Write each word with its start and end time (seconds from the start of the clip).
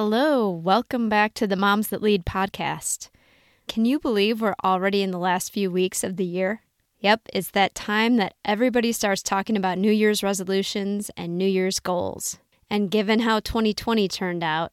Hello, 0.00 0.48
welcome 0.48 1.08
back 1.08 1.34
to 1.34 1.44
the 1.44 1.56
Moms 1.56 1.88
That 1.88 2.00
Lead 2.00 2.24
podcast. 2.24 3.08
Can 3.66 3.84
you 3.84 3.98
believe 3.98 4.40
we're 4.40 4.54
already 4.62 5.02
in 5.02 5.10
the 5.10 5.18
last 5.18 5.52
few 5.52 5.72
weeks 5.72 6.04
of 6.04 6.14
the 6.14 6.24
year? 6.24 6.62
Yep, 7.00 7.22
it's 7.32 7.50
that 7.50 7.74
time 7.74 8.14
that 8.18 8.34
everybody 8.44 8.92
starts 8.92 9.24
talking 9.24 9.56
about 9.56 9.76
New 9.76 9.90
Year's 9.90 10.22
resolutions 10.22 11.10
and 11.16 11.36
New 11.36 11.48
Year's 11.48 11.80
goals. 11.80 12.38
And 12.70 12.92
given 12.92 13.18
how 13.18 13.40
2020 13.40 14.06
turned 14.06 14.44
out, 14.44 14.70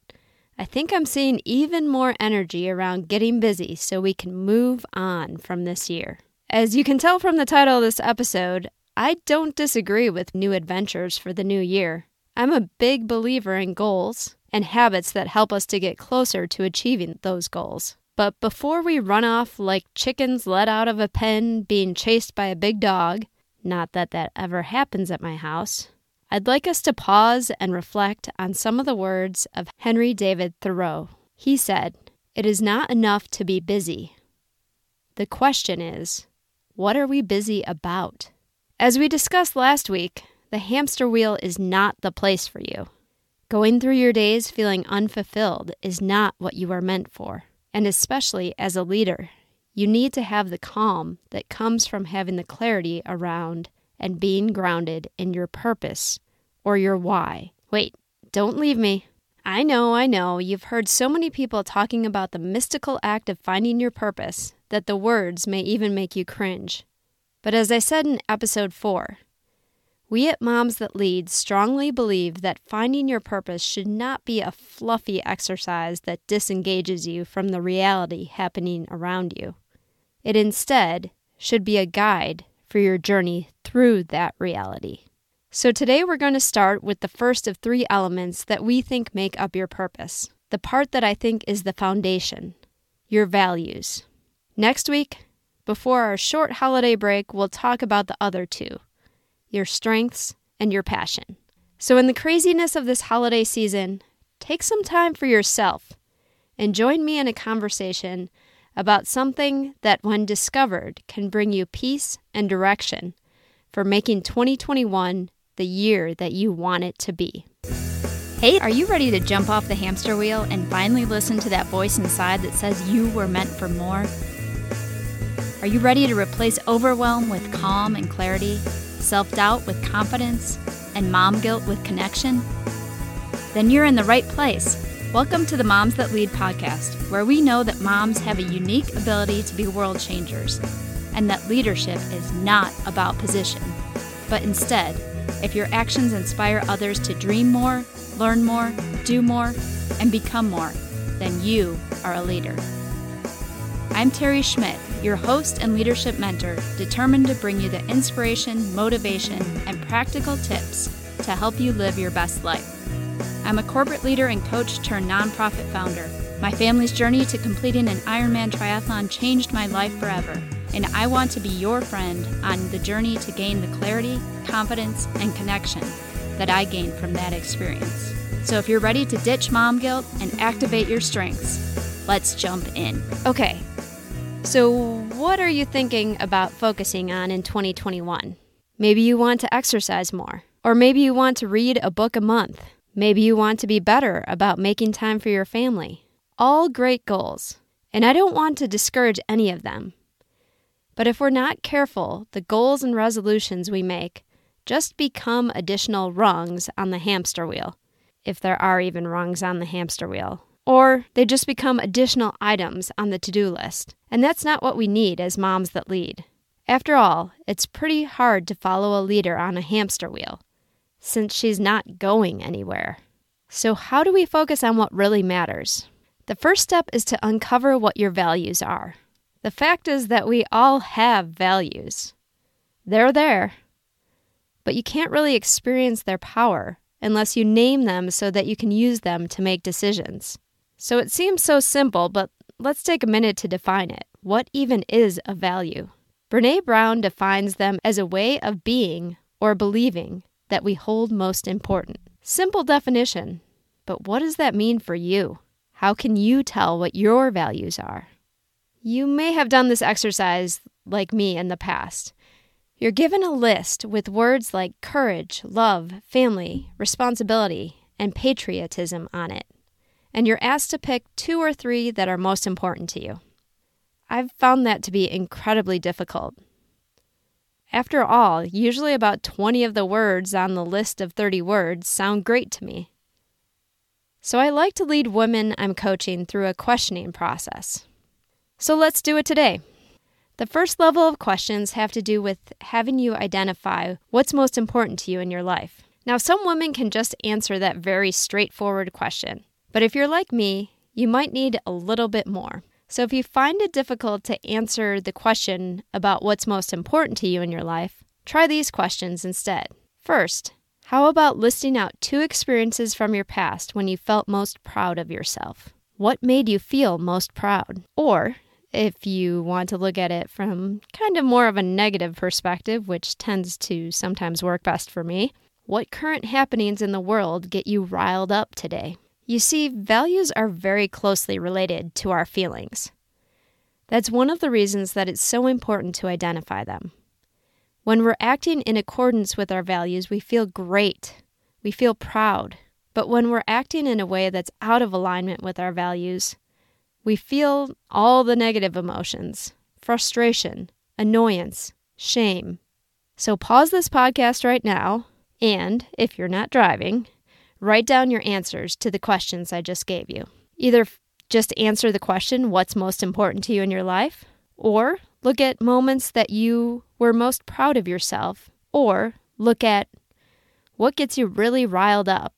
I 0.56 0.64
think 0.64 0.92
I'm 0.92 1.04
seeing 1.04 1.40
even 1.44 1.88
more 1.88 2.14
energy 2.20 2.70
around 2.70 3.08
getting 3.08 3.40
busy 3.40 3.74
so 3.74 4.00
we 4.00 4.14
can 4.14 4.32
move 4.32 4.86
on 4.92 5.38
from 5.38 5.64
this 5.64 5.90
year. 5.90 6.20
As 6.48 6.76
you 6.76 6.84
can 6.84 6.98
tell 6.98 7.18
from 7.18 7.36
the 7.36 7.44
title 7.44 7.78
of 7.78 7.82
this 7.82 7.98
episode, 7.98 8.70
I 8.96 9.16
don't 9.26 9.56
disagree 9.56 10.08
with 10.08 10.36
new 10.36 10.52
adventures 10.52 11.18
for 11.18 11.32
the 11.32 11.42
new 11.42 11.60
year. 11.60 12.06
I'm 12.36 12.52
a 12.52 12.68
big 12.78 13.08
believer 13.08 13.56
in 13.56 13.74
goals 13.74 14.36
and 14.56 14.64
habits 14.64 15.12
that 15.12 15.28
help 15.28 15.52
us 15.52 15.66
to 15.66 15.78
get 15.78 15.98
closer 15.98 16.46
to 16.46 16.64
achieving 16.64 17.18
those 17.20 17.46
goals. 17.46 17.98
But 18.16 18.40
before 18.40 18.80
we 18.80 18.98
run 18.98 19.22
off 19.22 19.58
like 19.58 19.84
chickens 19.94 20.46
let 20.46 20.66
out 20.66 20.88
of 20.88 20.98
a 20.98 21.08
pen 21.08 21.60
being 21.60 21.92
chased 21.92 22.34
by 22.34 22.46
a 22.46 22.56
big 22.56 22.80
dog, 22.80 23.26
not 23.62 23.92
that 23.92 24.12
that 24.12 24.32
ever 24.34 24.62
happens 24.62 25.10
at 25.10 25.20
my 25.20 25.36
house, 25.36 25.88
I'd 26.30 26.46
like 26.46 26.66
us 26.66 26.80
to 26.82 26.94
pause 26.94 27.52
and 27.60 27.70
reflect 27.70 28.30
on 28.38 28.54
some 28.54 28.80
of 28.80 28.86
the 28.86 28.94
words 28.94 29.46
of 29.54 29.68
Henry 29.80 30.14
David 30.14 30.54
Thoreau. 30.62 31.10
He 31.34 31.58
said, 31.58 31.94
It 32.34 32.46
is 32.46 32.62
not 32.62 32.88
enough 32.88 33.28
to 33.32 33.44
be 33.44 33.60
busy. 33.60 34.16
The 35.16 35.26
question 35.26 35.82
is, 35.82 36.26
what 36.74 36.96
are 36.96 37.06
we 37.06 37.20
busy 37.20 37.62
about? 37.66 38.30
As 38.80 38.98
we 38.98 39.06
discussed 39.06 39.54
last 39.54 39.90
week, 39.90 40.22
the 40.50 40.58
hamster 40.58 41.06
wheel 41.06 41.36
is 41.42 41.58
not 41.58 41.96
the 42.00 42.12
place 42.12 42.48
for 42.48 42.60
you. 42.60 42.88
Going 43.48 43.78
through 43.78 43.94
your 43.94 44.12
days 44.12 44.50
feeling 44.50 44.84
unfulfilled 44.88 45.70
is 45.80 46.00
not 46.00 46.34
what 46.38 46.54
you 46.54 46.72
are 46.72 46.80
meant 46.80 47.12
for. 47.12 47.44
And 47.72 47.86
especially 47.86 48.52
as 48.58 48.74
a 48.74 48.82
leader, 48.82 49.30
you 49.72 49.86
need 49.86 50.12
to 50.14 50.22
have 50.22 50.50
the 50.50 50.58
calm 50.58 51.18
that 51.30 51.48
comes 51.48 51.86
from 51.86 52.06
having 52.06 52.34
the 52.34 52.42
clarity 52.42 53.02
around 53.06 53.68
and 54.00 54.18
being 54.18 54.48
grounded 54.48 55.06
in 55.16 55.32
your 55.32 55.46
purpose 55.46 56.18
or 56.64 56.76
your 56.76 56.96
why. 56.96 57.52
Wait, 57.70 57.94
don't 58.32 58.58
leave 58.58 58.78
me. 58.78 59.06
I 59.44 59.62
know, 59.62 59.94
I 59.94 60.08
know, 60.08 60.38
you've 60.38 60.64
heard 60.64 60.88
so 60.88 61.08
many 61.08 61.30
people 61.30 61.62
talking 61.62 62.04
about 62.04 62.32
the 62.32 62.40
mystical 62.40 62.98
act 63.00 63.28
of 63.28 63.38
finding 63.38 63.78
your 63.78 63.92
purpose 63.92 64.54
that 64.70 64.86
the 64.86 64.96
words 64.96 65.46
may 65.46 65.60
even 65.60 65.94
make 65.94 66.16
you 66.16 66.24
cringe. 66.24 66.84
But 67.44 67.54
as 67.54 67.70
I 67.70 67.78
said 67.78 68.06
in 68.06 68.18
episode 68.28 68.74
4, 68.74 69.18
we 70.08 70.28
at 70.28 70.40
Moms 70.40 70.76
That 70.76 70.94
Lead 70.94 71.28
strongly 71.28 71.90
believe 71.90 72.40
that 72.42 72.60
finding 72.64 73.08
your 73.08 73.18
purpose 73.20 73.62
should 73.62 73.88
not 73.88 74.24
be 74.24 74.40
a 74.40 74.52
fluffy 74.52 75.24
exercise 75.24 76.00
that 76.00 76.24
disengages 76.28 77.08
you 77.08 77.24
from 77.24 77.48
the 77.48 77.60
reality 77.60 78.26
happening 78.26 78.86
around 78.88 79.34
you. 79.36 79.56
It 80.22 80.36
instead 80.36 81.10
should 81.36 81.64
be 81.64 81.76
a 81.76 81.86
guide 81.86 82.44
for 82.68 82.78
your 82.78 82.98
journey 82.98 83.50
through 83.64 84.04
that 84.04 84.34
reality. 84.38 85.00
So 85.50 85.72
today 85.72 86.04
we're 86.04 86.16
going 86.16 86.34
to 86.34 86.40
start 86.40 86.84
with 86.84 87.00
the 87.00 87.08
first 87.08 87.48
of 87.48 87.56
three 87.56 87.86
elements 87.90 88.44
that 88.44 88.62
we 88.62 88.82
think 88.82 89.14
make 89.14 89.38
up 89.40 89.56
your 89.56 89.66
purpose, 89.66 90.28
the 90.50 90.58
part 90.58 90.92
that 90.92 91.02
I 91.02 91.14
think 91.14 91.44
is 91.48 91.64
the 91.64 91.72
foundation 91.72 92.54
your 93.08 93.26
values. 93.26 94.04
Next 94.56 94.88
week, 94.88 95.26
before 95.64 96.02
our 96.02 96.16
short 96.16 96.52
holiday 96.52 96.96
break, 96.96 97.32
we'll 97.32 97.48
talk 97.48 97.82
about 97.82 98.08
the 98.08 98.16
other 98.20 98.46
two 98.46 98.78
your 99.56 99.64
strengths, 99.64 100.36
and 100.60 100.72
your 100.72 100.82
passion. 100.82 101.36
So, 101.78 101.98
in 101.98 102.06
the 102.06 102.14
craziness 102.14 102.76
of 102.76 102.86
this 102.86 103.02
holiday 103.02 103.44
season, 103.44 104.02
take 104.40 104.62
some 104.62 104.82
time 104.82 105.14
for 105.14 105.26
yourself 105.26 105.92
and 106.56 106.74
join 106.74 107.04
me 107.04 107.18
in 107.18 107.28
a 107.28 107.32
conversation 107.32 108.30
about 108.76 109.06
something 109.06 109.74
that, 109.82 110.00
when 110.02 110.24
discovered, 110.24 111.02
can 111.08 111.28
bring 111.28 111.52
you 111.52 111.66
peace 111.66 112.18
and 112.32 112.48
direction 112.48 113.14
for 113.72 113.84
making 113.84 114.22
2021 114.22 115.30
the 115.56 115.66
year 115.66 116.14
that 116.14 116.32
you 116.32 116.52
want 116.52 116.84
it 116.84 116.98
to 116.98 117.12
be. 117.12 117.44
Hey, 118.40 118.58
are 118.60 118.70
you 118.70 118.86
ready 118.86 119.10
to 119.10 119.20
jump 119.20 119.48
off 119.48 119.68
the 119.68 119.74
hamster 119.74 120.16
wheel 120.16 120.42
and 120.50 120.68
finally 120.68 121.06
listen 121.06 121.38
to 121.40 121.48
that 121.50 121.66
voice 121.66 121.98
inside 121.98 122.42
that 122.42 122.52
says 122.52 122.90
you 122.90 123.08
were 123.10 123.26
meant 123.26 123.48
for 123.48 123.68
more? 123.68 124.04
Are 125.62 125.66
you 125.66 125.80
ready 125.80 126.06
to 126.06 126.14
replace 126.14 126.58
overwhelm 126.68 127.30
with 127.30 127.50
calm 127.52 127.96
and 127.96 128.10
clarity? 128.10 128.60
Self 129.06 129.30
doubt 129.36 129.64
with 129.68 129.88
confidence, 129.88 130.58
and 130.96 131.12
mom 131.12 131.40
guilt 131.40 131.64
with 131.68 131.84
connection? 131.84 132.42
Then 133.54 133.70
you're 133.70 133.84
in 133.84 133.94
the 133.94 134.02
right 134.02 134.26
place. 134.26 134.84
Welcome 135.14 135.46
to 135.46 135.56
the 135.56 135.62
Moms 135.62 135.94
That 135.94 136.10
Lead 136.10 136.30
podcast, 136.30 137.08
where 137.08 137.24
we 137.24 137.40
know 137.40 137.62
that 137.62 137.80
moms 137.80 138.18
have 138.18 138.40
a 138.40 138.42
unique 138.42 138.92
ability 138.96 139.44
to 139.44 139.54
be 139.54 139.68
world 139.68 140.00
changers, 140.00 140.58
and 141.14 141.30
that 141.30 141.46
leadership 141.48 141.98
is 142.10 142.32
not 142.32 142.72
about 142.84 143.16
position, 143.18 143.62
but 144.28 144.42
instead, 144.42 144.96
if 145.40 145.54
your 145.54 145.68
actions 145.70 146.12
inspire 146.12 146.64
others 146.66 146.98
to 146.98 147.14
dream 147.14 147.52
more, 147.52 147.84
learn 148.16 148.42
more, 148.42 148.72
do 149.04 149.22
more, 149.22 149.54
and 150.00 150.10
become 150.10 150.50
more, 150.50 150.72
then 151.20 151.40
you 151.40 151.78
are 152.04 152.14
a 152.14 152.22
leader. 152.22 152.56
I'm 153.96 154.10
Terry 154.10 154.42
Schmidt 154.42 154.78
your 155.02 155.16
host 155.16 155.62
and 155.62 155.72
leadership 155.72 156.18
mentor, 156.18 156.56
determined 156.76 157.28
to 157.28 157.34
bring 157.36 157.60
you 157.60 157.68
the 157.68 157.84
inspiration, 157.86 158.74
motivation, 158.74 159.40
and 159.66 159.80
practical 159.88 160.36
tips 160.38 160.88
to 161.22 161.30
help 161.30 161.60
you 161.60 161.72
live 161.72 161.98
your 161.98 162.10
best 162.10 162.44
life. 162.44 162.72
I'm 163.46 163.58
a 163.58 163.62
corporate 163.62 164.02
leader 164.02 164.26
and 164.26 164.44
coach 164.46 164.82
turned 164.82 165.08
nonprofit 165.08 165.70
founder. 165.72 166.10
My 166.40 166.50
family's 166.50 166.92
journey 166.92 167.24
to 167.26 167.38
completing 167.38 167.88
an 167.88 167.98
Ironman 167.98 168.50
triathlon 168.50 169.08
changed 169.08 169.52
my 169.52 169.66
life 169.66 169.96
forever, 169.98 170.42
and 170.74 170.86
I 170.86 171.06
want 171.06 171.30
to 171.32 171.40
be 171.40 171.48
your 171.48 171.80
friend 171.80 172.26
on 172.42 172.68
the 172.70 172.80
journey 172.80 173.16
to 173.18 173.32
gain 173.32 173.60
the 173.60 173.76
clarity, 173.78 174.20
confidence, 174.46 175.06
and 175.20 175.34
connection 175.36 175.82
that 176.36 176.50
I 176.50 176.64
gained 176.64 176.94
from 176.94 177.12
that 177.12 177.32
experience. 177.32 178.12
So 178.44 178.58
if 178.58 178.68
you're 178.68 178.80
ready 178.80 179.06
to 179.06 179.16
ditch 179.18 179.50
mom 179.50 179.78
guilt 179.78 180.04
and 180.20 180.34
activate 180.40 180.88
your 180.88 181.00
strengths, 181.00 182.06
let's 182.08 182.34
jump 182.34 182.66
in. 182.76 183.02
Okay, 183.24 183.60
so, 184.46 184.70
what 185.16 185.40
are 185.40 185.48
you 185.48 185.64
thinking 185.64 186.16
about 186.20 186.52
focusing 186.52 187.10
on 187.10 187.32
in 187.32 187.42
2021? 187.42 188.36
Maybe 188.78 189.00
you 189.00 189.18
want 189.18 189.40
to 189.40 189.52
exercise 189.52 190.12
more, 190.12 190.44
or 190.62 190.72
maybe 190.72 191.00
you 191.00 191.12
want 191.12 191.36
to 191.38 191.48
read 191.48 191.80
a 191.82 191.90
book 191.90 192.14
a 192.14 192.20
month. 192.20 192.62
Maybe 192.94 193.22
you 193.22 193.34
want 193.34 193.58
to 193.60 193.66
be 193.66 193.80
better 193.80 194.24
about 194.28 194.60
making 194.60 194.92
time 194.92 195.18
for 195.18 195.30
your 195.30 195.44
family. 195.44 196.06
All 196.38 196.68
great 196.68 197.04
goals, 197.06 197.56
and 197.92 198.04
I 198.04 198.12
don't 198.12 198.36
want 198.36 198.56
to 198.58 198.68
discourage 198.68 199.18
any 199.28 199.50
of 199.50 199.62
them. 199.62 199.94
But 200.94 201.08
if 201.08 201.18
we're 201.18 201.30
not 201.30 201.64
careful, 201.64 202.28
the 202.30 202.40
goals 202.40 202.84
and 202.84 202.94
resolutions 202.94 203.68
we 203.68 203.82
make 203.82 204.24
just 204.64 204.96
become 204.96 205.50
additional 205.56 206.12
rungs 206.12 206.70
on 206.78 206.90
the 206.90 206.98
hamster 206.98 207.48
wheel, 207.48 207.78
if 208.24 208.38
there 208.38 208.60
are 208.62 208.80
even 208.80 209.08
rungs 209.08 209.42
on 209.42 209.58
the 209.58 209.66
hamster 209.66 210.06
wheel 210.06 210.46
or 210.66 211.06
they 211.14 211.24
just 211.24 211.46
become 211.46 211.78
additional 211.78 212.34
items 212.40 212.90
on 212.98 213.10
the 213.10 213.18
to 213.20 213.30
do 213.30 213.48
list. 213.48 213.94
And 214.10 214.22
that's 214.22 214.44
not 214.44 214.62
what 214.62 214.76
we 214.76 214.88
need 214.88 215.20
as 215.20 215.38
moms 215.38 215.70
that 215.70 215.88
lead. 215.88 216.24
After 216.68 216.96
all, 216.96 217.30
it's 217.46 217.64
pretty 217.64 218.02
hard 218.02 218.48
to 218.48 218.54
follow 218.56 218.98
a 218.98 219.06
leader 219.06 219.38
on 219.38 219.56
a 219.56 219.60
hamster 219.60 220.10
wheel, 220.10 220.40
since 220.98 221.32
she's 221.32 221.60
not 221.60 221.98
going 221.98 222.42
anywhere. 222.42 222.98
So, 223.48 223.76
how 223.76 224.02
do 224.02 224.12
we 224.12 224.26
focus 224.26 224.64
on 224.64 224.76
what 224.76 224.92
really 224.92 225.22
matters? 225.22 225.88
The 226.26 226.34
first 226.34 226.62
step 226.62 226.90
is 226.92 227.04
to 227.06 227.18
uncover 227.22 227.78
what 227.78 227.96
your 227.96 228.10
values 228.10 228.60
are. 228.60 228.96
The 229.42 229.52
fact 229.52 229.86
is 229.86 230.08
that 230.08 230.26
we 230.26 230.44
all 230.50 230.80
have 230.80 231.28
values. 231.28 232.14
They're 232.84 233.12
there, 233.12 233.52
but 234.64 234.74
you 234.74 234.82
can't 234.82 235.12
really 235.12 235.36
experience 235.36 236.02
their 236.02 236.18
power 236.18 236.78
unless 237.00 237.36
you 237.36 237.44
name 237.44 237.84
them 237.84 238.10
so 238.10 238.32
that 238.32 238.46
you 238.46 238.56
can 238.56 238.72
use 238.72 239.00
them 239.00 239.28
to 239.28 239.42
make 239.42 239.62
decisions. 239.62 240.36
So 240.76 240.98
it 240.98 241.10
seems 241.10 241.42
so 241.42 241.58
simple, 241.58 242.08
but 242.08 242.30
let's 242.58 242.82
take 242.82 243.02
a 243.02 243.08
minute 243.08 243.36
to 243.38 243.48
define 243.48 243.90
it. 243.90 244.04
What 244.20 244.50
even 244.52 244.84
is 244.88 245.20
a 245.24 245.34
value? 245.34 245.88
Brene 246.30 246.64
Brown 246.64 247.00
defines 247.00 247.56
them 247.56 247.78
as 247.84 247.98
a 247.98 248.06
way 248.06 248.38
of 248.40 248.64
being 248.64 249.16
or 249.40 249.54
believing 249.54 250.22
that 250.48 250.64
we 250.64 250.74
hold 250.74 251.10
most 251.10 251.48
important. 251.48 251.98
Simple 252.20 252.62
definition, 252.62 253.40
but 253.86 254.06
what 254.06 254.18
does 254.18 254.36
that 254.36 254.54
mean 254.54 254.78
for 254.78 254.94
you? 254.94 255.38
How 255.74 255.94
can 255.94 256.16
you 256.16 256.42
tell 256.42 256.78
what 256.78 256.94
your 256.94 257.30
values 257.30 257.78
are? 257.78 258.08
You 258.82 259.06
may 259.06 259.32
have 259.32 259.48
done 259.48 259.68
this 259.68 259.82
exercise 259.82 260.60
like 260.84 261.12
me 261.12 261.36
in 261.36 261.48
the 261.48 261.56
past. 261.56 262.12
You're 262.76 262.92
given 262.92 263.22
a 263.22 263.30
list 263.30 263.84
with 263.84 264.08
words 264.08 264.52
like 264.52 264.80
courage, 264.82 265.40
love, 265.44 265.92
family, 266.06 266.70
responsibility, 266.76 267.76
and 267.98 268.14
patriotism 268.14 269.08
on 269.12 269.30
it 269.30 269.46
and 270.16 270.26
you're 270.26 270.38
asked 270.40 270.70
to 270.70 270.78
pick 270.78 271.04
two 271.14 271.40
or 271.40 271.52
three 271.52 271.90
that 271.90 272.08
are 272.08 272.16
most 272.16 272.46
important 272.46 272.88
to 272.88 273.02
you. 273.04 273.20
I've 274.08 274.32
found 274.32 274.66
that 274.66 274.82
to 274.84 274.90
be 274.90 275.10
incredibly 275.10 275.78
difficult. 275.78 276.34
After 277.72 278.02
all, 278.02 278.44
usually 278.44 278.94
about 278.94 279.22
20 279.22 279.62
of 279.62 279.74
the 279.74 279.84
words 279.84 280.34
on 280.34 280.54
the 280.54 280.64
list 280.64 281.02
of 281.02 281.12
30 281.12 281.42
words 281.42 281.86
sound 281.86 282.24
great 282.24 282.50
to 282.52 282.64
me. 282.64 282.90
So 284.22 284.38
I 284.38 284.48
like 284.48 284.72
to 284.74 284.84
lead 284.84 285.08
women 285.08 285.54
I'm 285.58 285.74
coaching 285.74 286.24
through 286.24 286.46
a 286.46 286.54
questioning 286.54 287.12
process. 287.12 287.84
So 288.56 288.74
let's 288.74 289.02
do 289.02 289.18
it 289.18 289.26
today. 289.26 289.60
The 290.38 290.46
first 290.46 290.80
level 290.80 291.06
of 291.06 291.18
questions 291.18 291.72
have 291.72 291.92
to 291.92 292.02
do 292.02 292.22
with 292.22 292.38
having 292.60 292.98
you 292.98 293.14
identify 293.14 293.96
what's 294.10 294.32
most 294.32 294.56
important 294.56 294.98
to 295.00 295.10
you 295.10 295.20
in 295.20 295.30
your 295.30 295.42
life. 295.42 295.82
Now, 296.06 296.16
some 296.16 296.40
women 296.44 296.72
can 296.72 296.90
just 296.90 297.14
answer 297.24 297.58
that 297.58 297.76
very 297.76 298.12
straightforward 298.12 298.92
question, 298.92 299.44
but 299.72 299.82
if 299.82 299.94
you're 299.94 300.08
like 300.08 300.32
me, 300.32 300.72
you 300.94 301.06
might 301.06 301.32
need 301.32 301.58
a 301.66 301.70
little 301.70 302.08
bit 302.08 302.26
more. 302.26 302.62
So, 302.88 303.02
if 303.02 303.12
you 303.12 303.22
find 303.22 303.60
it 303.60 303.72
difficult 303.72 304.22
to 304.24 304.46
answer 304.46 305.00
the 305.00 305.12
question 305.12 305.82
about 305.92 306.22
what's 306.22 306.46
most 306.46 306.72
important 306.72 307.18
to 307.18 307.28
you 307.28 307.42
in 307.42 307.50
your 307.50 307.64
life, 307.64 308.04
try 308.24 308.46
these 308.46 308.70
questions 308.70 309.24
instead. 309.24 309.68
First, 309.98 310.52
how 310.86 311.08
about 311.08 311.36
listing 311.36 311.76
out 311.76 312.00
two 312.00 312.20
experiences 312.20 312.94
from 312.94 313.12
your 313.12 313.24
past 313.24 313.74
when 313.74 313.88
you 313.88 313.96
felt 313.96 314.28
most 314.28 314.62
proud 314.62 314.98
of 314.98 315.10
yourself? 315.10 315.70
What 315.96 316.22
made 316.22 316.48
you 316.48 316.60
feel 316.60 316.96
most 316.96 317.34
proud? 317.34 317.82
Or, 317.96 318.36
if 318.72 319.04
you 319.04 319.42
want 319.42 319.68
to 319.70 319.78
look 319.78 319.98
at 319.98 320.12
it 320.12 320.30
from 320.30 320.80
kind 320.92 321.16
of 321.16 321.24
more 321.24 321.48
of 321.48 321.56
a 321.56 321.62
negative 321.62 322.14
perspective, 322.14 322.86
which 322.86 323.18
tends 323.18 323.56
to 323.58 323.90
sometimes 323.90 324.44
work 324.44 324.62
best 324.62 324.90
for 324.90 325.02
me, 325.02 325.32
what 325.64 325.90
current 325.90 326.26
happenings 326.26 326.80
in 326.80 326.92
the 326.92 327.00
world 327.00 327.50
get 327.50 327.66
you 327.66 327.82
riled 327.82 328.30
up 328.30 328.54
today? 328.54 328.96
You 329.26 329.40
see, 329.40 329.68
values 329.68 330.30
are 330.32 330.48
very 330.48 330.86
closely 330.86 331.38
related 331.38 331.96
to 331.96 332.12
our 332.12 332.24
feelings. 332.24 332.92
That's 333.88 334.10
one 334.10 334.30
of 334.30 334.38
the 334.38 334.50
reasons 334.50 334.92
that 334.92 335.08
it's 335.08 335.24
so 335.24 335.48
important 335.48 335.96
to 335.96 336.06
identify 336.06 336.62
them. 336.62 336.92
When 337.82 338.02
we're 338.02 338.16
acting 338.20 338.62
in 338.62 338.76
accordance 338.76 339.36
with 339.36 339.50
our 339.50 339.62
values, 339.62 340.10
we 340.10 340.20
feel 340.20 340.46
great. 340.46 341.22
We 341.62 341.70
feel 341.70 341.94
proud. 341.94 342.56
But 342.94 343.08
when 343.08 343.30
we're 343.30 343.42
acting 343.46 343.86
in 343.86 344.00
a 344.00 344.06
way 344.06 344.30
that's 344.30 344.50
out 344.62 344.80
of 344.80 344.92
alignment 344.92 345.42
with 345.42 345.58
our 345.60 345.72
values, 345.72 346.36
we 347.04 347.14
feel 347.14 347.70
all 347.90 348.24
the 348.24 348.36
negative 348.36 348.76
emotions 348.76 349.52
frustration, 349.76 350.68
annoyance, 350.98 351.72
shame. 351.96 352.58
So 353.16 353.36
pause 353.36 353.70
this 353.70 353.88
podcast 353.88 354.44
right 354.44 354.64
now, 354.64 355.06
and 355.40 355.86
if 355.96 356.18
you're 356.18 356.26
not 356.26 356.50
driving, 356.50 357.06
write 357.60 357.86
down 357.86 358.10
your 358.10 358.22
answers 358.24 358.76
to 358.76 358.90
the 358.90 358.98
questions 358.98 359.52
I 359.52 359.60
just 359.60 359.86
gave 359.86 360.08
you. 360.08 360.26
Either 360.56 360.86
just 361.28 361.52
answer 361.56 361.90
the 361.90 361.98
question, 361.98 362.50
What's 362.50 362.76
most 362.76 363.02
important 363.02 363.44
to 363.44 363.52
you 363.52 363.62
in 363.62 363.70
your 363.70 363.82
life? 363.82 364.24
or 364.56 364.98
Look 365.26 365.40
at 365.40 365.60
moments 365.60 366.12
that 366.12 366.30
you 366.30 366.84
were 367.00 367.12
most 367.12 367.46
proud 367.46 367.76
of 367.76 367.88
yourself, 367.88 368.48
or 368.70 369.14
look 369.38 369.64
at 369.64 369.88
what 370.76 370.94
gets 370.94 371.18
you 371.18 371.26
really 371.26 371.66
riled 371.66 372.08
up 372.08 372.32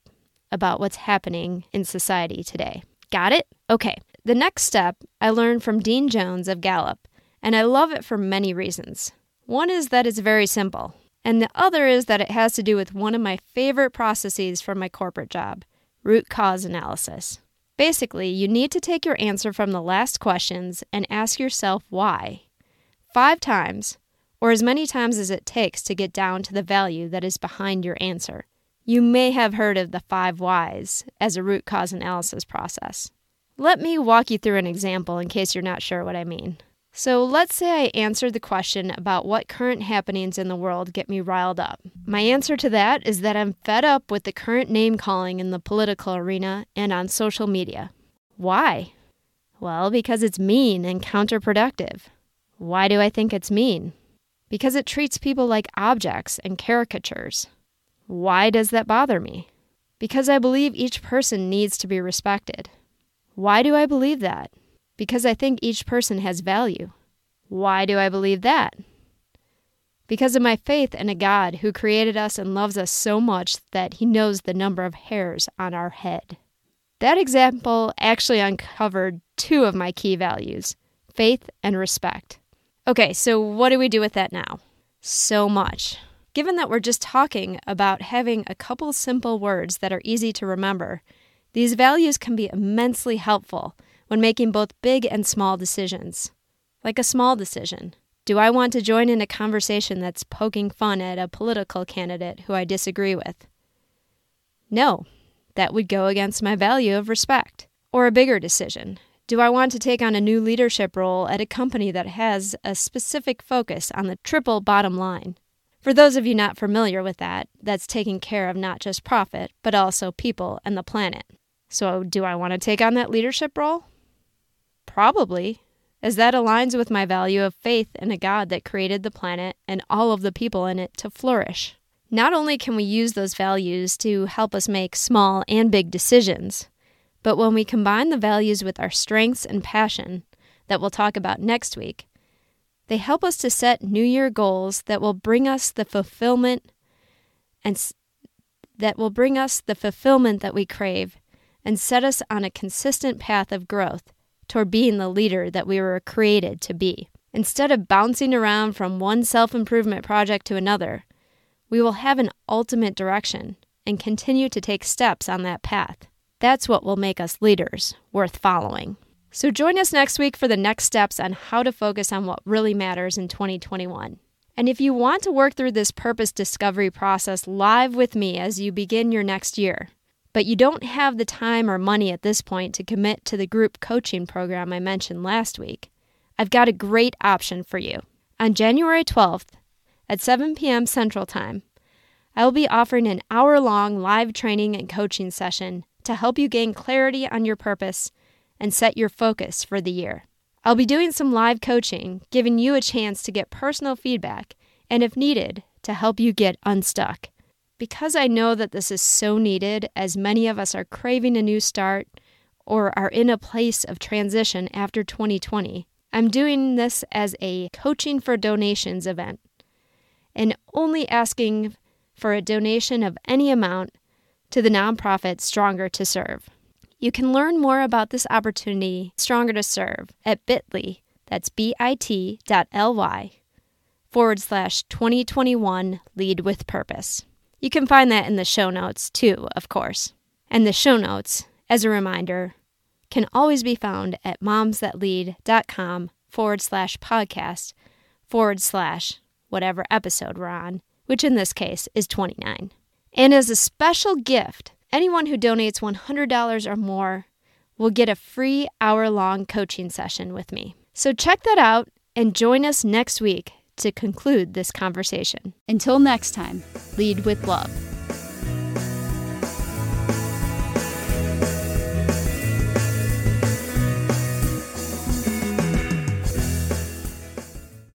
about 0.51 0.81
what's 0.81 0.97
happening 0.97 1.65
in 1.71 1.85
society 1.85 2.43
today. 2.43 2.83
Got 3.11 3.33
it? 3.33 3.47
Okay. 3.69 3.99
The 4.25 4.35
next 4.35 4.63
step 4.63 4.97
I 5.21 5.29
learned 5.29 5.63
from 5.63 5.81
Dean 5.81 6.09
Jones 6.09 6.49
of 6.49 6.63
Gallup, 6.63 7.07
and 7.43 7.55
I 7.55 7.61
love 7.61 7.93
it 7.93 8.07
for 8.07 8.17
many 8.17 8.55
reasons. 8.55 9.13
One 9.45 9.69
is 9.69 9.89
that 9.89 10.07
it's 10.07 10.21
very 10.21 10.47
simple, 10.47 10.95
and 11.29 11.43
the 11.43 11.51
other 11.55 11.87
is 11.87 12.07
that 12.07 12.23
it 12.23 12.31
has 12.31 12.55
to 12.55 12.63
do 12.63 12.75
with 12.75 12.95
one 12.95 13.15
of 13.15 13.21
my 13.21 13.37
favorite 13.53 13.91
processes 13.91 14.63
for 14.63 14.75
my 14.75 14.89
corporate 14.89 15.29
job 15.29 15.63
root 16.03 16.31
cause 16.31 16.65
analysis. 16.65 17.39
Basically, 17.77 18.29
you 18.31 18.49
need 18.49 18.71
to 18.71 18.81
take 18.81 19.05
your 19.05 19.21
answer 19.21 19.53
from 19.53 19.71
the 19.71 19.83
last 19.83 20.21
questions 20.21 20.83
and 20.91 21.07
ask 21.11 21.39
yourself 21.39 21.85
why 21.91 22.45
five 23.13 23.41
times, 23.41 23.99
or 24.41 24.53
as 24.53 24.63
many 24.63 24.87
times 24.87 25.19
as 25.19 25.29
it 25.29 25.45
takes 25.45 25.83
to 25.83 25.95
get 25.95 26.15
down 26.15 26.43
to 26.45 26.55
the 26.55 26.63
value 26.63 27.11
that 27.11 27.25
is 27.25 27.37
behind 27.37 27.85
your 27.85 27.99
answer. 28.01 28.47
You 28.87 29.03
may 29.03 29.31
have 29.33 29.53
heard 29.53 29.77
of 29.77 29.91
the 29.91 30.01
five 30.09 30.41
whys 30.41 31.05
as 31.21 31.37
a 31.37 31.43
root 31.43 31.67
cause 31.67 31.93
analysis 31.93 32.47
process. 32.47 33.11
Let 33.59 33.81
me 33.81 33.99
walk 33.99 34.31
you 34.31 34.39
through 34.39 34.57
an 34.57 34.67
example 34.67 35.19
in 35.19 35.29
case 35.29 35.55
you're 35.55 35.61
not 35.61 35.83
sure 35.83 36.07
what 36.07 36.17
I 36.17 36.25
mean. 36.25 36.57
So, 36.93 37.25
let's 37.25 37.55
say 37.55 37.85
I 37.85 37.91
answered 37.95 38.33
the 38.33 38.41
question 38.41 38.91
about 38.91 39.25
what 39.25 39.47
current 39.47 39.83
happenings 39.83 40.37
in 40.39 40.49
the 40.49 40.57
world 40.57 40.93
get 40.93 41.09
me 41.09 41.21
riled 41.21 41.61
up. 41.61 41.81
My 42.07 42.21
answer 42.21 42.57
to 42.57 42.71
that 42.71 43.07
is 43.07 43.21
that 43.21 43.37
I'm 43.37 43.55
fed 43.65 43.85
up 43.85 44.11
with 44.11 44.25
the 44.25 44.33
current 44.33 44.69
name 44.69 44.97
calling 44.97 45.39
in 45.39 45.51
the 45.51 45.61
political 45.61 46.17
arena 46.17 46.67
and 46.75 46.93
on 46.93 47.07
social 47.09 47.47
media. 47.47 47.91
Why? 48.37 48.93
Well, 49.61 49.91
because 49.91 50.23
it's 50.23 50.39
mean 50.39 50.85
and 50.85 51.03
counterproductive. 51.03 52.03
Why 52.59 52.89
do 52.89 53.01
I 53.01 53.11
think 53.11 53.33
it's 53.33 53.51
mean? 53.51 53.93
Because 54.49 54.75
it 54.75 54.87
treats 54.87 55.19
people 55.19 55.47
like 55.47 55.69
objects 55.77 56.41
and 56.41 56.59
caricatures. 56.59 57.47
Why 58.07 58.51
does 58.51 58.71
that 58.71 58.87
bother 58.87 59.21
me? 59.21 59.49
Because 59.99 60.29
I 60.29 60.39
believe 60.39 60.75
each 60.75 61.03
person 61.03 61.51
needs 61.51 61.77
to 61.79 61.87
be 61.87 62.01
respected. 62.01 62.71
Why 63.35 63.63
do 63.63 63.77
I 63.77 63.87
believe 63.87 64.21
that? 64.21 64.51
Because 64.99 65.25
I 65.25 65.33
think 65.33 65.61
each 65.63 65.87
person 65.87 66.19
has 66.19 66.41
value. 66.41 66.91
Why 67.49 67.87
do 67.87 67.99
I 67.99 68.11
believe 68.11 68.43
that? 68.43 68.75
Because 70.07 70.37
of 70.37 70.43
my 70.43 70.57
faith 70.57 70.95
in 70.95 71.09
a 71.09 71.15
God 71.15 71.57
who 71.57 71.73
created 71.73 72.17
us 72.17 72.39
and 72.39 72.55
loves 72.55 72.77
us 72.77 72.91
so 72.91 73.21
much 73.21 73.57
that 73.71 73.95
he 73.95 74.07
knows 74.07 74.43
the 74.43 74.53
number 74.53 74.85
of 74.85 74.95
hairs 74.95 75.49
on 75.59 75.73
our 75.73 75.91
head. 75.91 76.37
That 77.01 77.17
example 77.17 77.93
actually 77.99 78.41
uncovered 78.41 79.21
two 79.37 79.65
of 79.65 79.75
my 79.75 79.93
key 79.93 80.17
values 80.17 80.77
faith 81.15 81.49
and 81.63 81.77
respect. 81.77 82.39
Okay, 82.87 83.13
so 83.13 83.41
what 83.41 83.71
do 83.71 83.79
we 83.79 83.89
do 83.89 84.01
with 84.01 84.13
that 84.13 84.33
now? 84.33 84.61
So 85.01 85.49
much. 85.49 85.99
Given 86.33 86.57
that 86.57 86.71
we're 86.71 86.81
just 86.81 87.03
talking 87.03 87.59
about 87.67 88.03
having 88.03 88.45
a 88.47 88.55
couple 88.55 88.93
simple 88.93 89.39
words 89.39 89.79
that 89.79 89.93
are 89.93 90.01
easy 90.05 90.33
to 90.35 90.47
remember, 90.47 91.03
these 91.53 91.75
values 91.75 92.19
can 92.19 92.37
be 92.37 92.49
immensely 92.53 93.17
helpful 93.17 93.75
when 94.09 94.21
making 94.21 94.53
both 94.53 94.81
big 94.83 95.07
and 95.11 95.27
small 95.27 95.57
decisions. 95.57 96.33
Like 96.83 96.99
a 96.99 97.05
small 97.05 97.37
decision. 97.37 97.95
Do 98.25 98.39
I 98.39 98.51
want 98.51 98.73
to 98.75 98.83
join 98.83 99.09
in 99.09 99.21
a 99.21 99.27
conversation 99.27 100.01
that's 100.01 100.25
poking 100.25 100.71
fun 100.71 101.01
at 101.01 101.19
a 101.19 101.29
political 101.29 101.85
candidate 101.85 102.41
who 102.41 102.53
I 102.53 102.65
disagree 102.65 103.15
with? 103.15 103.47
No, 104.71 105.07
that 105.55 105.73
would 105.73 105.89
go 105.89 106.07
against 106.07 106.43
my 106.43 106.55
value 106.55 106.97
of 106.97 107.09
respect. 107.09 107.69
Or 107.91 108.07
a 108.07 108.13
bigger 108.13 108.39
decision. 108.39 108.99
Do 109.27 109.41
I 109.41 109.49
want 109.49 109.73
to 109.73 109.79
take 109.79 110.03
on 110.03 110.15
a 110.15 110.21
new 110.21 110.41
leadership 110.41 110.97
role 110.97 111.29
at 111.29 111.41
a 111.41 111.47
company 111.47 111.91
that 111.91 112.07
has 112.07 112.55
a 112.65 112.75
specific 112.75 113.43
focus 113.43 113.91
on 113.95 114.07
the 114.07 114.17
triple 114.25 114.61
bottom 114.61 114.97
line? 114.97 115.37
For 115.81 115.95
those 115.95 116.17
of 116.17 116.27
you 116.27 116.35
not 116.35 116.59
familiar 116.59 117.03
with 117.03 117.19
that, 117.19 117.49
that's 117.63 117.87
taking 117.87 118.21
care 118.21 118.49
of 118.49 118.57
not 118.57 118.81
just 118.81 119.05
profit, 119.05 119.53
but 119.63 119.75
also 119.75 120.13
people 120.13 120.61
and 120.65 120.77
the 120.77 120.83
planet. 120.83 121.25
So, 121.69 122.03
do 122.05 122.25
I 122.25 122.35
want 122.35 122.53
to 122.53 122.59
take 122.59 122.81
on 122.81 122.95
that 122.95 123.11
leadership 123.11 123.57
role? 123.57 123.85
Probably, 124.89 125.63
as 126.03 126.17
that 126.17 126.33
aligns 126.35 126.77
with 126.77 126.91
my 126.91 127.05
value 127.05 127.43
of 127.43 127.55
faith 127.55 127.89
in 127.97 128.11
a 128.11 128.17
God 128.17 128.49
that 128.49 128.65
created 128.65 129.03
the 129.03 129.11
planet 129.11 129.57
and 129.69 129.85
all 129.91 130.13
of 130.13 130.23
the 130.23 130.33
people 130.33 130.67
in 130.67 130.79
it 130.79 130.97
to 130.97 131.11
flourish. 131.11 131.77
Not 132.11 132.33
only 132.33 132.57
can 132.57 132.75
we 132.75 132.85
use 132.85 133.13
those 133.13 133.35
values 133.35 133.99
to 133.99 134.25
help 134.25 134.55
us 134.55 134.67
make 134.67 134.97
small 134.97 135.45
and 135.47 135.71
big 135.71 135.91
decisions, 135.91 136.69
but 137.23 137.37
when 137.37 137.53
we 137.53 137.65
combine 137.65 138.09
the 138.09 138.17
values 138.17 138.65
with 138.65 138.81
our 138.81 138.91
strengths 138.91 139.45
and 139.45 139.63
passion, 139.63 140.25
that 140.69 140.81
we'll 140.81 140.91
talk 140.91 141.19
about 141.19 141.39
next 141.39 141.77
week, 141.77 142.09
they 142.87 142.97
help 142.97 143.23
us 143.23 143.37
to 143.37 143.51
set 143.51 143.83
New 143.83 144.03
Year 144.03 144.31
goals 144.31 144.83
that 144.87 145.03
will 145.03 145.15
bring 145.15 145.47
us 145.47 145.71
the 145.71 145.85
fulfillment 145.85 146.73
and 147.63 147.77
s- 147.77 147.93
that 148.79 148.97
will 148.97 149.11
bring 149.11 149.37
us 149.37 149.61
the 149.61 149.75
fulfillment 149.75 150.41
that 150.41 150.55
we 150.55 150.65
crave 150.65 151.19
and 151.63 151.79
set 151.79 152.05
us 152.05 152.23
on 152.31 152.43
a 152.43 152.51
consistent 152.51 153.19
path 153.19 153.53
of 153.53 153.69
growth 153.69 154.15
toward 154.49 154.71
being 154.71 154.99
the 154.99 155.09
leader 155.09 155.51
that 155.51 155.67
we 155.67 155.81
were 155.81 156.01
created 156.01 156.61
to 156.63 156.75
be. 156.75 157.09
Instead 157.33 157.71
of 157.71 157.87
bouncing 157.87 158.35
around 158.35 158.73
from 158.73 158.99
one 158.99 159.23
self 159.23 159.55
improvement 159.55 160.05
project 160.05 160.47
to 160.47 160.57
another, 160.57 161.05
we 161.71 161.83
will 161.83 161.93
have 161.93 162.19
an 162.19 162.31
ultimate 162.49 162.95
direction 162.95 163.57
and 163.87 164.01
continue 164.01 164.49
to 164.49 164.61
take 164.61 164.85
steps 164.85 165.29
on 165.29 165.43
that 165.43 165.63
path. 165.63 166.09
That's 166.41 166.69
what 166.69 166.85
will 166.85 166.97
make 166.97 167.21
us 167.21 167.39
leaders 167.41 167.95
worth 168.13 168.39
following. 168.39 168.97
So 169.31 169.51
join 169.51 169.79
us 169.79 169.93
next 169.93 170.19
week 170.19 170.37
for 170.37 170.49
the 170.49 170.57
next 170.57 170.85
steps 170.85 171.21
on 171.21 171.33
how 171.33 171.63
to 171.63 171.73
focus 171.73 172.13
on 172.13 172.27
what 172.27 172.41
really 172.45 172.75
matters 172.75 173.19
in 173.19 173.29
2021. 173.29 174.19
And 174.57 174.69
if 174.69 174.81
you 174.81 174.93
want 174.93 175.23
to 175.23 175.31
work 175.31 175.55
through 175.55 175.73
this 175.73 175.91
purpose 175.91 176.33
discovery 176.33 176.91
process 176.91 177.47
live 177.47 177.95
with 177.95 178.17
me 178.17 178.39
as 178.39 178.61
you 178.61 178.73
begin 178.73 179.13
your 179.13 179.23
next 179.23 179.59
year, 179.59 179.89
but 180.33 180.47
you 180.47 180.57
don't 180.57 180.85
have 180.85 181.19
the 181.19 181.25
time 181.25 181.71
or 181.71 181.79
money 181.79 182.11
at 182.11 182.23
this 182.23 182.41
point 182.41 182.75
to 182.75 182.85
commit 182.85 183.25
to 183.25 183.37
the 183.37 183.47
group 183.47 183.81
coaching 183.81 184.27
program 184.27 184.73
I 184.73 184.81
mentioned 184.81 185.23
last 185.23 185.59
week, 185.59 185.91
I've 186.39 186.51
got 186.51 186.69
a 186.69 186.73
great 186.73 187.17
option 187.21 187.63
for 187.63 187.79
you. 187.79 188.01
On 188.39 188.55
January 188.55 189.05
12th 189.05 189.49
at 190.09 190.21
7 190.21 190.55
p.m. 190.55 190.87
Central 190.87 191.27
Time, 191.27 191.63
I 192.37 192.45
will 192.45 192.53
be 192.53 192.69
offering 192.69 193.09
an 193.09 193.21
hour 193.31 193.59
long 193.59 193.99
live 193.99 194.33
training 194.33 194.77
and 194.77 194.89
coaching 194.89 195.31
session 195.31 195.85
to 196.05 196.15
help 196.15 196.39
you 196.39 196.49
gain 196.49 196.73
clarity 196.73 197.29
on 197.29 197.45
your 197.45 197.57
purpose 197.57 198.13
and 198.61 198.73
set 198.73 198.97
your 198.97 199.09
focus 199.09 199.65
for 199.65 199.81
the 199.81 199.91
year. 199.91 200.25
I'll 200.65 200.75
be 200.75 200.87
doing 200.87 201.13
some 201.13 201.33
live 201.33 201.61
coaching, 201.61 202.23
giving 202.31 202.59
you 202.59 202.75
a 202.75 202.81
chance 202.81 203.23
to 203.25 203.33
get 203.33 203.51
personal 203.51 203.97
feedback 203.97 204.55
and, 204.89 205.03
if 205.03 205.17
needed, 205.17 205.65
to 205.83 205.95
help 205.95 206.21
you 206.21 206.33
get 206.33 206.59
unstuck. 206.65 207.29
Because 207.79 208.17
I 208.17 208.27
know 208.27 208.55
that 208.55 208.73
this 208.73 208.91
is 208.91 209.01
so 209.01 209.39
needed, 209.39 209.89
as 209.95 210.17
many 210.17 210.49
of 210.49 210.59
us 210.59 210.75
are 210.75 210.85
craving 210.85 211.37
a 211.37 211.43
new 211.43 211.61
start 211.61 212.09
or 212.67 212.97
are 212.99 213.09
in 213.09 213.31
a 213.31 213.39
place 213.39 213.85
of 213.85 213.99
transition 213.99 214.69
after 214.75 215.05
2020, 215.05 215.87
I'm 216.13 216.29
doing 216.29 216.77
this 216.77 217.05
as 217.13 217.37
a 217.41 217.69
coaching 217.71 218.21
for 218.21 218.37
donations 218.37 219.07
event 219.07 219.41
and 220.35 220.57
only 220.75 221.09
asking 221.09 221.77
for 222.15 222.33
a 222.33 222.43
donation 222.43 223.03
of 223.03 223.19
any 223.27 223.51
amount 223.51 223.91
to 224.51 224.63
the 224.63 224.71
nonprofit 224.71 225.41
Stronger 225.41 225.89
to 225.91 226.05
Serve. 226.05 226.49
You 226.99 227.13
can 227.13 227.33
learn 227.33 227.61
more 227.61 227.83
about 227.83 228.11
this 228.11 228.27
opportunity, 228.31 229.13
Stronger 229.17 229.53
to 229.53 229.63
Serve, 229.63 230.11
at 230.25 230.45
bit.ly, 230.47 231.01
that's 231.27 231.49
bit.ly, 231.49 233.31
forward 234.11 234.41
slash 234.41 234.83
2021 234.85 236.01
Lead 236.17 236.41
with 236.41 236.67
Purpose. 236.67 237.25
You 237.61 237.71
can 237.71 237.87
find 237.87 238.11
that 238.11 238.27
in 238.27 238.37
the 238.37 238.45
show 238.45 238.71
notes 238.71 239.11
too, 239.11 239.49
of 239.57 239.69
course. 239.69 240.13
And 240.51 240.67
the 240.67 240.73
show 240.73 240.97
notes, 240.97 241.45
as 241.69 241.85
a 241.85 241.91
reminder, 241.91 242.55
can 243.11 243.27
always 243.33 243.63
be 243.63 243.75
found 243.75 244.19
at 244.25 244.41
momsthatlead.com 244.41 246.11
forward 246.29 246.61
slash 246.61 246.97
podcast 246.99 247.73
forward 248.27 248.61
slash 248.61 249.21
whatever 249.49 249.85
episode 249.91 250.39
we're 250.39 250.47
on, 250.47 250.83
which 251.07 251.25
in 251.25 251.35
this 251.35 251.53
case 251.53 251.89
is 251.95 252.07
29. 252.07 252.71
And 253.15 253.35
as 253.35 253.51
a 253.51 253.57
special 253.57 254.17
gift, 254.17 254.73
anyone 254.93 255.27
who 255.27 255.39
donates 255.39 255.81
$100 255.81 256.67
or 256.71 256.77
more 256.77 257.27
will 257.77 257.91
get 257.91 258.09
a 258.09 258.15
free 258.15 258.69
hour 258.81 259.09
long 259.09 259.47
coaching 259.47 259.89
session 259.89 260.35
with 260.35 260.53
me. 260.53 260.75
So 260.93 261.13
check 261.13 261.43
that 261.45 261.59
out 261.59 261.89
and 262.15 262.35
join 262.35 262.67
us 262.67 262.85
next 262.85 263.21
week 263.21 263.53
to 263.79 263.93
conclude 263.93 264.55
this 264.55 264.71
conversation. 264.71 265.55
Until 265.69 265.99
next 265.99 266.33
time, 266.33 266.63
lead 266.97 267.25
with 267.25 267.47
love. 267.47 267.98